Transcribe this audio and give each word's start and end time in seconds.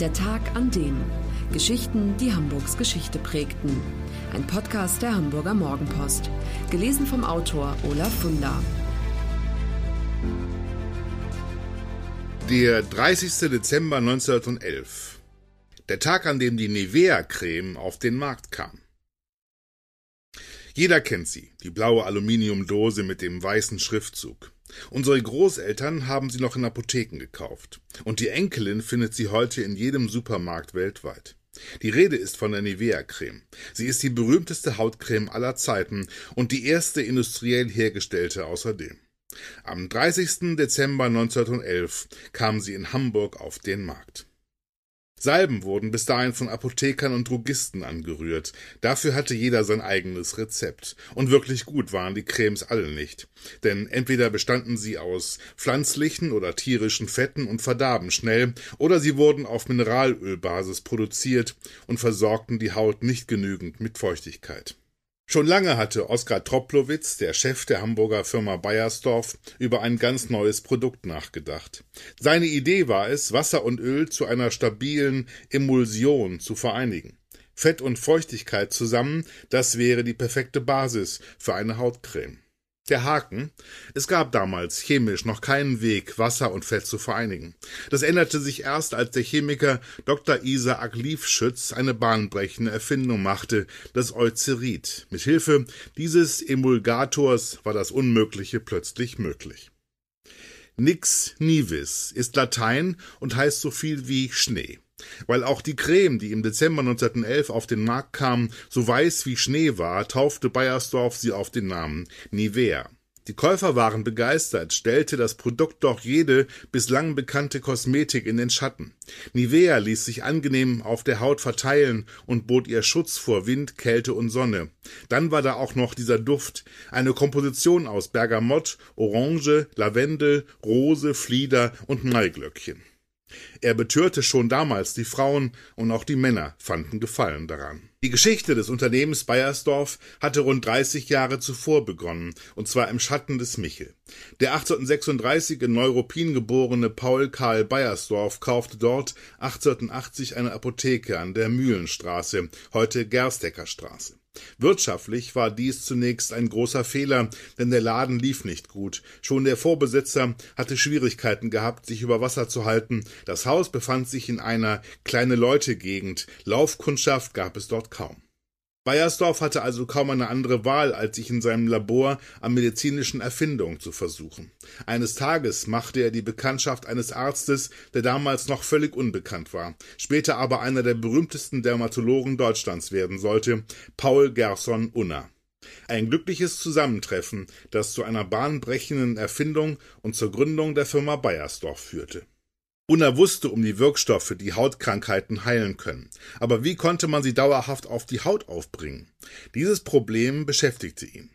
Der 0.00 0.12
Tag 0.12 0.54
an 0.54 0.70
dem. 0.70 0.96
Geschichten, 1.52 2.16
die 2.18 2.32
Hamburgs 2.32 2.76
Geschichte 2.76 3.18
prägten. 3.18 3.80
Ein 4.32 4.46
Podcast 4.46 5.02
der 5.02 5.12
Hamburger 5.12 5.54
Morgenpost. 5.54 6.30
Gelesen 6.70 7.04
vom 7.04 7.24
Autor 7.24 7.76
Olaf 7.82 8.14
Funder. 8.20 8.62
Der 12.48 12.82
30. 12.82 13.50
Dezember 13.50 13.96
1911. 13.96 15.18
Der 15.88 15.98
Tag, 15.98 16.26
an 16.26 16.38
dem 16.38 16.56
die 16.56 16.68
Nivea-Creme 16.68 17.76
auf 17.76 17.98
den 17.98 18.14
Markt 18.14 18.52
kam. 18.52 18.78
Jeder 20.74 21.00
kennt 21.00 21.26
sie, 21.26 21.50
die 21.64 21.70
blaue 21.70 22.04
Aluminiumdose 22.04 23.02
mit 23.02 23.20
dem 23.20 23.42
weißen 23.42 23.80
Schriftzug. 23.80 24.52
Unsere 24.90 25.20
Großeltern 25.20 26.06
haben 26.06 26.30
sie 26.30 26.40
noch 26.40 26.56
in 26.56 26.64
Apotheken 26.64 27.18
gekauft, 27.18 27.80
und 28.04 28.20
die 28.20 28.28
Enkelin 28.28 28.82
findet 28.82 29.14
sie 29.14 29.28
heute 29.28 29.62
in 29.62 29.76
jedem 29.76 30.08
Supermarkt 30.08 30.74
weltweit. 30.74 31.36
Die 31.82 31.90
Rede 31.90 32.16
ist 32.16 32.36
von 32.36 32.52
der 32.52 32.62
Nivea-Creme. 32.62 33.42
Sie 33.72 33.86
ist 33.86 34.02
die 34.02 34.10
berühmteste 34.10 34.78
Hautcreme 34.78 35.28
aller 35.28 35.56
Zeiten 35.56 36.06
und 36.34 36.52
die 36.52 36.66
erste 36.66 37.02
industriell 37.02 37.68
hergestellte 37.68 38.46
außerdem. 38.46 38.96
Am 39.64 39.88
30. 39.88 40.56
Dezember 40.56 41.04
1911 41.04 42.08
kam 42.32 42.60
sie 42.60 42.74
in 42.74 42.92
Hamburg 42.92 43.40
auf 43.40 43.58
den 43.58 43.84
Markt. 43.84 44.27
Salben 45.18 45.62
wurden 45.62 45.90
bis 45.90 46.04
dahin 46.04 46.32
von 46.32 46.48
Apothekern 46.48 47.12
und 47.12 47.28
Drogisten 47.28 47.82
angerührt. 47.82 48.52
Dafür 48.80 49.14
hatte 49.14 49.34
jeder 49.34 49.64
sein 49.64 49.80
eigenes 49.80 50.38
Rezept. 50.38 50.96
Und 51.14 51.30
wirklich 51.30 51.64
gut 51.64 51.92
waren 51.92 52.14
die 52.14 52.24
Cremes 52.24 52.62
alle 52.62 52.88
nicht. 52.88 53.28
Denn 53.64 53.86
entweder 53.88 54.30
bestanden 54.30 54.76
sie 54.76 54.98
aus 54.98 55.38
pflanzlichen 55.56 56.32
oder 56.32 56.54
tierischen 56.54 57.08
Fetten 57.08 57.46
und 57.46 57.62
verdarben 57.62 58.10
schnell, 58.10 58.54
oder 58.78 59.00
sie 59.00 59.16
wurden 59.16 59.46
auf 59.46 59.68
Mineralölbasis 59.68 60.80
produziert 60.82 61.56
und 61.86 61.98
versorgten 61.98 62.58
die 62.58 62.72
Haut 62.72 63.02
nicht 63.02 63.28
genügend 63.28 63.80
mit 63.80 63.98
Feuchtigkeit. 63.98 64.76
Schon 65.30 65.46
lange 65.46 65.76
hatte 65.76 66.08
Oskar 66.08 66.42
Troplowitz, 66.42 67.18
der 67.18 67.34
Chef 67.34 67.66
der 67.66 67.82
Hamburger 67.82 68.24
Firma 68.24 68.56
Bayersdorf, 68.56 69.36
über 69.58 69.82
ein 69.82 69.98
ganz 69.98 70.30
neues 70.30 70.62
Produkt 70.62 71.04
nachgedacht. 71.04 71.84
Seine 72.18 72.46
Idee 72.46 72.88
war 72.88 73.10
es, 73.10 73.30
Wasser 73.30 73.62
und 73.62 73.78
Öl 73.78 74.08
zu 74.08 74.24
einer 74.24 74.50
stabilen 74.50 75.28
Emulsion 75.50 76.40
zu 76.40 76.54
vereinigen. 76.54 77.18
Fett 77.52 77.82
und 77.82 77.98
Feuchtigkeit 77.98 78.72
zusammen, 78.72 79.26
das 79.50 79.76
wäre 79.76 80.02
die 80.02 80.14
perfekte 80.14 80.62
Basis 80.62 81.20
für 81.38 81.54
eine 81.54 81.76
Hautcreme. 81.76 82.38
Der 82.88 83.04
Haken, 83.04 83.50
es 83.94 84.08
gab 84.08 84.32
damals 84.32 84.80
chemisch 84.80 85.26
noch 85.26 85.42
keinen 85.42 85.82
Weg, 85.82 86.18
Wasser 86.18 86.52
und 86.52 86.64
Fett 86.64 86.86
zu 86.86 86.96
vereinigen. 86.96 87.54
Das 87.90 88.02
änderte 88.02 88.40
sich 88.40 88.62
erst, 88.62 88.94
als 88.94 89.10
der 89.10 89.22
Chemiker 89.22 89.80
Dr. 90.06 90.42
Isaac 90.42 90.94
Liefschütz 90.94 91.72
eine 91.72 91.92
bahnbrechende 91.92 92.70
Erfindung 92.70 93.22
machte, 93.22 93.66
das 93.92 94.14
Eucerit. 94.14 95.06
Mit 95.10 95.20
Hilfe 95.20 95.66
dieses 95.98 96.40
Emulgators 96.40 97.58
war 97.64 97.74
das 97.74 97.90
Unmögliche 97.90 98.58
plötzlich 98.58 99.18
möglich. 99.18 99.70
Nix 100.78 101.34
nivis 101.38 102.12
ist 102.12 102.36
Latein 102.36 102.96
und 103.20 103.36
heißt 103.36 103.60
so 103.60 103.70
viel 103.70 104.08
wie 104.08 104.30
Schnee. 104.30 104.78
Weil 105.26 105.44
auch 105.44 105.62
die 105.62 105.76
Creme, 105.76 106.18
die 106.18 106.32
im 106.32 106.42
Dezember 106.42 106.80
1911 106.80 107.50
auf 107.50 107.66
den 107.66 107.84
Markt 107.84 108.12
kam, 108.12 108.50
so 108.68 108.86
weiß 108.86 109.26
wie 109.26 109.36
Schnee 109.36 109.78
war, 109.78 110.06
taufte 110.08 110.50
Bayersdorf 110.50 111.16
sie 111.16 111.32
auf 111.32 111.50
den 111.50 111.66
Namen 111.66 112.08
Nivea. 112.30 112.88
Die 113.28 113.34
Käufer 113.34 113.76
waren 113.76 114.04
begeistert, 114.04 114.72
stellte 114.72 115.18
das 115.18 115.34
Produkt 115.34 115.84
doch 115.84 116.00
jede 116.00 116.46
bislang 116.72 117.14
bekannte 117.14 117.60
Kosmetik 117.60 118.24
in 118.24 118.38
den 118.38 118.48
Schatten. 118.48 118.94
Nivea 119.34 119.76
ließ 119.76 120.06
sich 120.06 120.24
angenehm 120.24 120.80
auf 120.80 121.04
der 121.04 121.20
Haut 121.20 121.42
verteilen 121.42 122.06
und 122.24 122.46
bot 122.46 122.66
ihr 122.68 122.82
Schutz 122.82 123.18
vor 123.18 123.46
Wind, 123.46 123.76
Kälte 123.76 124.14
und 124.14 124.30
Sonne. 124.30 124.70
Dann 125.10 125.30
war 125.30 125.42
da 125.42 125.52
auch 125.52 125.74
noch 125.74 125.92
dieser 125.94 126.18
Duft, 126.18 126.64
eine 126.90 127.12
Komposition 127.12 127.86
aus 127.86 128.08
Bergamott, 128.08 128.78
Orange, 128.96 129.68
Lavendel, 129.74 130.46
Rose, 130.64 131.12
Flieder 131.12 131.74
und 131.86 132.04
Maiglöckchen. 132.04 132.80
Er 133.60 133.74
betörte 133.74 134.22
schon 134.22 134.48
damals 134.48 134.94
die 134.94 135.04
Frauen 135.04 135.52
und 135.76 135.90
auch 135.90 136.04
die 136.04 136.16
Männer 136.16 136.54
fanden 136.58 137.00
Gefallen 137.00 137.46
daran. 137.46 137.88
Die 138.04 138.10
Geschichte 138.10 138.54
des 138.54 138.68
Unternehmens 138.68 139.24
Bayersdorf 139.24 139.98
hatte 140.20 140.38
rund 140.42 140.64
30 140.64 141.08
Jahre 141.08 141.40
zuvor 141.40 141.84
begonnen, 141.84 142.32
und 142.54 142.68
zwar 142.68 142.90
im 142.90 143.00
Schatten 143.00 143.38
des 143.38 143.58
Michel. 143.58 143.92
Der 144.38 144.52
1836 144.52 145.60
in 145.62 145.72
Neuruppin 145.72 146.32
geborene 146.32 146.90
Paul 146.90 147.28
Karl 147.28 147.64
Bayersdorf 147.64 148.38
kaufte 148.38 148.76
dort 148.76 149.16
1880 149.40 150.36
eine 150.36 150.52
Apotheke 150.52 151.18
an 151.18 151.34
der 151.34 151.48
Mühlenstraße, 151.48 152.48
heute 152.72 153.08
Gersteckerstraße. 153.08 154.14
Wirtschaftlich 154.58 155.34
war 155.34 155.50
dies 155.50 155.84
zunächst 155.84 156.32
ein 156.32 156.48
großer 156.48 156.84
Fehler, 156.84 157.30
denn 157.58 157.70
der 157.70 157.80
Laden 157.80 158.18
lief 158.18 158.44
nicht 158.44 158.68
gut. 158.68 159.02
Schon 159.22 159.44
der 159.44 159.56
Vorbesitzer 159.56 160.34
hatte 160.56 160.76
Schwierigkeiten 160.76 161.50
gehabt, 161.50 161.86
sich 161.86 162.02
über 162.02 162.20
Wasser 162.20 162.48
zu 162.48 162.64
halten. 162.64 163.04
Das 163.24 163.46
Haus 163.46 163.70
befand 163.70 164.08
sich 164.08 164.28
in 164.28 164.40
einer 164.40 164.82
kleine 165.04 165.34
Leute 165.34 165.76
Gegend. 165.76 166.26
Laufkundschaft 166.44 167.34
gab 167.34 167.56
es 167.56 167.68
dort 167.68 167.87
kaum. 167.90 168.22
Bayersdorf 168.88 169.42
hatte 169.42 169.60
also 169.60 169.84
kaum 169.84 170.08
eine 170.08 170.28
andere 170.28 170.64
Wahl, 170.64 170.94
als 170.94 171.16
sich 171.16 171.28
in 171.28 171.42
seinem 171.42 171.68
Labor 171.68 172.18
an 172.40 172.54
medizinischen 172.54 173.20
Erfindungen 173.20 173.80
zu 173.80 173.92
versuchen. 173.92 174.50
Eines 174.86 175.14
Tages 175.14 175.66
machte 175.66 176.00
er 176.00 176.10
die 176.10 176.22
Bekanntschaft 176.22 176.86
eines 176.86 177.12
Arztes, 177.12 177.68
der 177.92 178.00
damals 178.00 178.48
noch 178.48 178.62
völlig 178.62 178.96
unbekannt 178.96 179.52
war, 179.52 179.74
später 179.98 180.38
aber 180.38 180.62
einer 180.62 180.82
der 180.82 180.94
berühmtesten 180.94 181.62
Dermatologen 181.62 182.38
Deutschlands 182.38 182.90
werden 182.90 183.18
sollte, 183.18 183.64
Paul 183.98 184.32
Gerson 184.32 184.88
Unner. 184.88 185.28
Ein 185.86 186.08
glückliches 186.08 186.58
Zusammentreffen, 186.58 187.46
das 187.70 187.92
zu 187.92 188.04
einer 188.04 188.24
bahnbrechenden 188.24 189.18
Erfindung 189.18 189.76
und 190.00 190.16
zur 190.16 190.32
Gründung 190.32 190.74
der 190.74 190.86
Firma 190.86 191.16
Bayersdorf 191.16 191.78
führte. 191.78 192.24
Unna 192.90 193.18
wusste 193.18 193.50
um 193.50 193.62
die 193.62 193.78
Wirkstoffe, 193.78 194.34
die 194.40 194.54
Hautkrankheiten 194.54 195.44
heilen 195.44 195.76
können. 195.76 196.08
Aber 196.40 196.64
wie 196.64 196.74
konnte 196.74 197.06
man 197.06 197.22
sie 197.22 197.34
dauerhaft 197.34 197.86
auf 197.86 198.06
die 198.06 198.20
Haut 198.20 198.48
aufbringen? 198.48 199.10
Dieses 199.54 199.80
Problem 199.80 200.46
beschäftigte 200.46 201.04
ihn. 201.04 201.28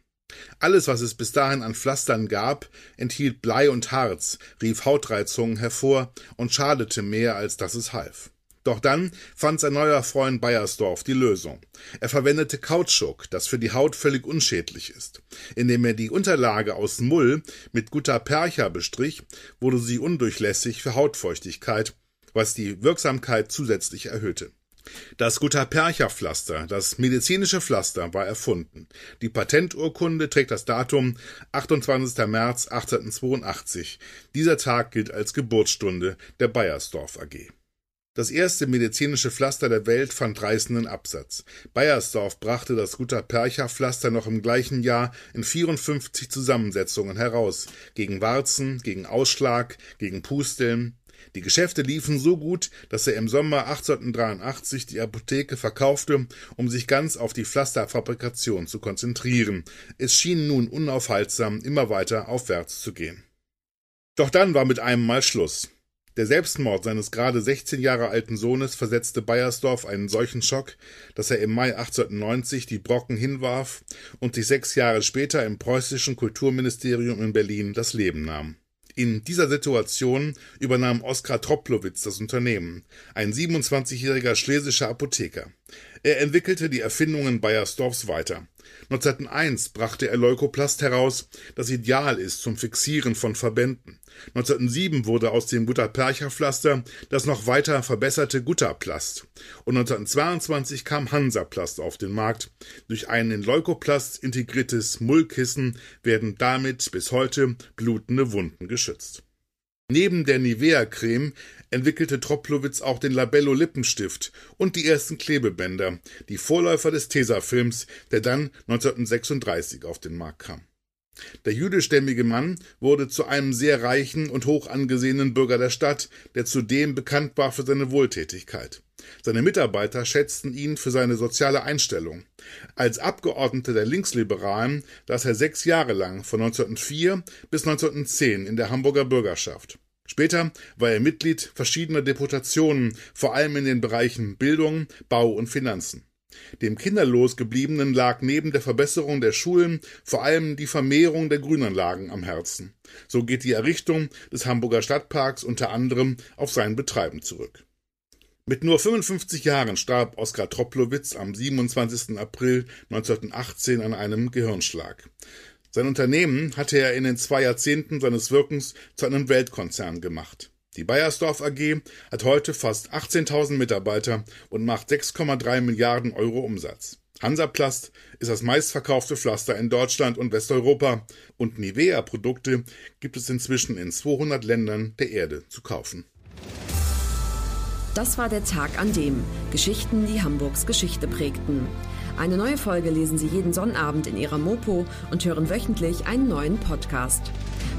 Alles, 0.59 0.87
was 0.87 1.01
es 1.01 1.13
bis 1.13 1.31
dahin 1.31 1.61
an 1.61 1.75
Pflastern 1.75 2.27
gab, 2.27 2.67
enthielt 2.97 3.43
Blei 3.43 3.69
und 3.69 3.91
Harz, 3.91 4.39
rief 4.63 4.85
Hautreizungen 4.85 5.57
hervor 5.57 6.11
und 6.37 6.51
schadete 6.51 7.03
mehr, 7.03 7.35
als 7.35 7.55
dass 7.55 7.75
es 7.75 7.93
half. 7.93 8.31
Doch 8.63 8.79
dann 8.79 9.11
fand 9.35 9.59
sein 9.59 9.73
neuer 9.73 10.03
Freund 10.03 10.39
Bayersdorf 10.39 11.03
die 11.03 11.13
Lösung. 11.13 11.59
Er 11.99 12.09
verwendete 12.09 12.57
Kautschuk, 12.57 13.29
das 13.29 13.47
für 13.47 13.59
die 13.59 13.71
Haut 13.71 13.95
völlig 13.95 14.25
unschädlich 14.25 14.89
ist. 14.89 15.21
Indem 15.55 15.83
er 15.85 15.93
die 15.93 16.09
Unterlage 16.09 16.75
aus 16.75 17.01
Mull 17.01 17.43
mit 17.73 17.91
Gutapercha 17.91 18.69
bestrich, 18.69 19.23
wurde 19.59 19.79
sie 19.79 19.99
undurchlässig 19.99 20.81
für 20.81 20.95
Hautfeuchtigkeit, 20.95 21.95
was 22.33 22.53
die 22.53 22.81
Wirksamkeit 22.83 23.51
zusätzlich 23.51 24.07
erhöhte. 24.07 24.51
Das 25.17 25.39
Gutapercha-Pflaster, 25.39 26.67
das 26.67 26.97
medizinische 26.97 27.61
Pflaster, 27.61 28.13
war 28.13 28.25
erfunden. 28.25 28.87
Die 29.21 29.29
Patenturkunde 29.29 30.29
trägt 30.29 30.51
das 30.51 30.65
Datum 30.65 31.17
28. 31.53 32.27
März 32.27 32.67
1882. 32.67 33.99
Dieser 34.35 34.57
Tag 34.57 34.91
gilt 34.91 35.11
als 35.11 35.33
Geburtsstunde 35.33 36.17
der 36.39 36.49
Bayersdorf 36.49 37.17
AG. 37.17 37.51
Das 38.15 38.29
erste 38.29 38.67
medizinische 38.67 39.31
Pflaster 39.31 39.69
der 39.69 39.87
Welt 39.87 40.13
fand 40.13 40.39
reißenden 40.39 40.85
Absatz. 40.85 41.45
Bayersdorf 41.73 42.39
brachte 42.39 42.75
das 42.75 42.97
Guter-Percha-Pflaster 42.97 44.11
noch 44.11 44.27
im 44.27 44.43
gleichen 44.43 44.83
Jahr 44.83 45.11
in 45.33 45.43
54 45.43 46.29
Zusammensetzungen 46.29 47.17
heraus. 47.17 47.65
Gegen 47.95 48.21
Warzen, 48.21 48.77
gegen 48.83 49.07
Ausschlag, 49.07 49.79
gegen 49.97 50.21
Pusteln. 50.21 50.95
Die 51.33 51.41
Geschäfte 51.41 51.81
liefen 51.81 52.19
so 52.19 52.37
gut, 52.37 52.69
dass 52.89 53.07
er 53.07 53.15
im 53.15 53.27
Sommer 53.27 53.65
1883 53.65 54.85
die 54.85 55.01
Apotheke 55.01 55.57
verkaufte, 55.57 56.27
um 56.55 56.69
sich 56.69 56.85
ganz 56.85 57.17
auf 57.17 57.33
die 57.33 57.45
Pflasterfabrikation 57.45 58.67
zu 58.67 58.77
konzentrieren. 58.77 59.63
Es 59.97 60.13
schien 60.13 60.45
nun 60.45 60.67
unaufhaltsam 60.67 61.61
immer 61.61 61.89
weiter 61.89 62.29
aufwärts 62.29 62.81
zu 62.81 62.93
gehen. 62.93 63.23
Doch 64.15 64.29
dann 64.29 64.53
war 64.53 64.65
mit 64.65 64.79
einem 64.79 65.03
Mal 65.03 65.23
Schluss. 65.23 65.72
Der 66.15 66.27
Selbstmord 66.27 66.83
seines 66.83 67.09
gerade 67.09 67.41
16 67.41 67.81
Jahre 67.81 68.09
alten 68.09 68.37
Sohnes 68.37 68.75
versetzte 68.75 69.23
Bayersdorf 69.23 69.85
einen 69.85 70.09
solchen 70.09 70.43
Schock, 70.43 70.75
dass 71.15 71.31
er 71.31 71.39
im 71.39 71.51
Mai 71.51 71.75
1890 71.75 72.67
die 72.67 72.77
Brocken 72.77 73.17
hinwarf 73.17 73.83
und 74.19 74.35
sich 74.35 74.45
sechs 74.45 74.75
Jahre 74.75 75.01
später 75.01 75.43
im 75.43 75.57
preußischen 75.57 76.15
Kulturministerium 76.15 77.21
in 77.21 77.33
Berlin 77.33 77.73
das 77.73 77.93
Leben 77.93 78.25
nahm. 78.25 78.57
In 78.95 79.23
dieser 79.23 79.49
Situation 79.49 80.35
übernahm 80.59 81.01
Oskar 81.01 81.41
Troplowitz 81.41 82.03
das 82.03 82.19
Unternehmen, 82.19 82.85
ein 83.15 83.33
27-jähriger 83.33 84.35
schlesischer 84.35 84.89
Apotheker. 84.89 85.51
Er 86.03 86.21
entwickelte 86.21 86.69
die 86.69 86.81
Erfindungen 86.81 87.41
Bayersdorfs 87.41 88.07
weiter. 88.07 88.47
1901 88.89 89.69
brachte 89.69 90.09
er 90.09 90.17
Leukoplast 90.17 90.83
heraus, 90.83 91.27
das 91.55 91.71
ideal 91.71 92.19
ist 92.19 92.43
zum 92.43 92.55
Fixieren 92.55 93.15
von 93.15 93.33
Verbänden. 93.33 93.99
1907 94.35 95.05
wurde 95.05 95.31
aus 95.31 95.47
dem 95.47 95.65
Gutta-Percha-Pflaster 95.65 96.83
das 97.09 97.25
noch 97.25 97.47
weiter 97.47 97.83
verbesserte 97.83 98.43
Gutta-Plast. 98.43 99.27
Und 99.65 99.77
1922 99.77 100.85
kam 100.85 101.11
Hansa-Plast 101.11 101.79
auf 101.79 101.97
den 101.97 102.11
Markt. 102.11 102.51
Durch 102.87 103.09
ein 103.09 103.31
in 103.31 103.43
Leukoplast 103.43 104.23
integriertes 104.23 104.99
Mullkissen 104.99 105.77
werden 106.03 106.35
damit 106.37 106.91
bis 106.91 107.11
heute 107.11 107.55
blutende 107.75 108.31
Wunden 108.31 108.67
geschützt. 108.67 109.23
Neben 109.91 110.25
der 110.25 110.39
Nivea-Creme 110.39 111.33
entwickelte 111.69 112.19
Troplowitz 112.19 112.81
auch 112.81 112.99
den 112.99 113.11
Labello 113.11 113.53
Lippenstift 113.53 114.31
und 114.57 114.75
die 114.75 114.87
ersten 114.87 115.17
Klebebänder, 115.17 115.99
die 116.29 116.37
Vorläufer 116.37 116.89
des 116.89 117.09
Tesafilms, 117.09 117.87
der 118.11 118.21
dann 118.21 118.49
1936 118.67 119.83
auf 119.83 119.99
den 119.99 120.15
Markt 120.15 120.39
kam. 120.39 120.61
Der 121.45 121.53
jüdischstämmige 121.53 122.23
Mann 122.23 122.57
wurde 122.79 123.07
zu 123.07 123.25
einem 123.25 123.53
sehr 123.53 123.83
reichen 123.83 124.29
und 124.29 124.45
hoch 124.45 124.67
angesehenen 124.67 125.33
Bürger 125.33 125.57
der 125.57 125.69
Stadt, 125.69 126.09
der 126.35 126.45
zudem 126.45 126.95
bekannt 126.95 127.33
war 127.37 127.51
für 127.51 127.63
seine 127.63 127.91
Wohltätigkeit. 127.91 128.81
Seine 129.21 129.41
Mitarbeiter 129.41 130.05
schätzten 130.05 130.53
ihn 130.53 130.77
für 130.77 130.91
seine 130.91 131.15
soziale 131.15 131.63
Einstellung. 131.63 132.23
Als 132.75 132.99
Abgeordneter 132.99 133.73
der 133.73 133.85
Linksliberalen 133.85 134.83
saß 135.07 135.25
er 135.25 135.35
sechs 135.35 135.65
Jahre 135.65 135.93
lang 135.93 136.23
von 136.23 136.41
1904 136.41 137.23
bis 137.51 137.67
1910 137.67 138.45
in 138.47 138.55
der 138.55 138.69
Hamburger 138.69 139.05
Bürgerschaft. 139.05 139.79
Später 140.05 140.51
war 140.77 140.91
er 140.91 140.99
Mitglied 140.99 141.51
verschiedener 141.55 142.01
Deputationen, 142.01 142.97
vor 143.13 143.35
allem 143.35 143.55
in 143.55 143.65
den 143.65 143.81
Bereichen 143.81 144.37
Bildung, 144.37 144.87
Bau 145.09 145.31
und 145.31 145.47
Finanzen. 145.47 146.03
Dem 146.61 146.77
kinderlos 146.77 147.37
gebliebenen 147.37 147.93
lag 147.93 148.21
neben 148.21 148.51
der 148.51 148.61
Verbesserung 148.61 149.21
der 149.21 149.31
Schulen 149.31 149.81
vor 150.03 150.23
allem 150.23 150.55
die 150.55 150.67
Vermehrung 150.67 151.29
der 151.29 151.39
Grünanlagen 151.39 152.11
am 152.11 152.23
Herzen. 152.23 152.73
So 153.07 153.23
geht 153.23 153.43
die 153.43 153.53
Errichtung 153.53 154.09
des 154.31 154.45
Hamburger 154.45 154.81
Stadtparks 154.81 155.43
unter 155.43 155.69
anderem 155.69 156.17
auf 156.35 156.51
sein 156.51 156.75
Betreiben 156.75 157.21
zurück. 157.21 157.65
Mit 158.45 158.63
nur 158.63 158.77
55 158.77 159.45
Jahren 159.45 159.77
starb 159.77 160.17
Oskar 160.17 160.49
Troplowitz 160.49 161.15
am 161.15 161.33
27. 161.33 162.17
April 162.19 162.65
1918 162.89 163.81
an 163.81 163.93
einem 163.93 164.31
Gehirnschlag. 164.31 165.09
Sein 165.71 165.87
Unternehmen 165.87 166.55
hatte 166.55 166.77
er 166.77 166.93
in 166.93 167.05
den 167.05 167.17
zwei 167.17 167.41
Jahrzehnten 167.41 167.99
seines 167.99 168.31
Wirkens 168.31 168.75
zu 168.95 169.05
einem 169.05 169.29
Weltkonzern 169.29 170.01
gemacht. 170.01 170.52
Die 170.75 170.83
Bayersdorf 170.83 171.41
AG 171.41 171.81
hat 172.11 172.23
heute 172.23 172.53
fast 172.53 172.93
18.000 172.93 173.57
Mitarbeiter 173.57 174.23
und 174.49 174.65
macht 174.65 174.89
6,3 174.89 175.61
Milliarden 175.61 176.13
Euro 176.13 176.39
Umsatz. 176.39 176.97
Hansaplast 177.21 177.91
ist 178.19 178.31
das 178.31 178.41
meistverkaufte 178.41 179.15
Pflaster 179.15 179.55
in 179.55 179.69
Deutschland 179.69 180.17
und 180.17 180.31
Westeuropa 180.31 181.05
und 181.37 181.59
Nivea-Produkte 181.59 182.63
gibt 182.99 183.17
es 183.17 183.29
inzwischen 183.29 183.77
in 183.77 183.91
200 183.91 184.43
Ländern 184.43 184.95
der 184.97 185.11
Erde 185.11 185.47
zu 185.47 185.61
kaufen. 185.61 186.05
Das 187.93 188.17
war 188.17 188.27
der 188.27 188.43
Tag 188.43 188.79
an 188.79 188.91
dem 188.91 189.23
Geschichten, 189.51 190.07
die 190.07 190.23
Hamburgs 190.23 190.65
Geschichte 190.65 191.07
prägten. 191.07 191.67
Eine 192.17 192.37
neue 192.37 192.57
Folge 192.57 192.89
lesen 192.89 193.19
Sie 193.19 193.27
jeden 193.27 193.53
Sonnabend 193.53 194.07
in 194.07 194.17
Ihrer 194.17 194.39
Mopo 194.39 194.85
und 195.11 195.23
hören 195.23 195.49
wöchentlich 195.49 196.07
einen 196.07 196.27
neuen 196.27 196.57
Podcast. 196.57 197.31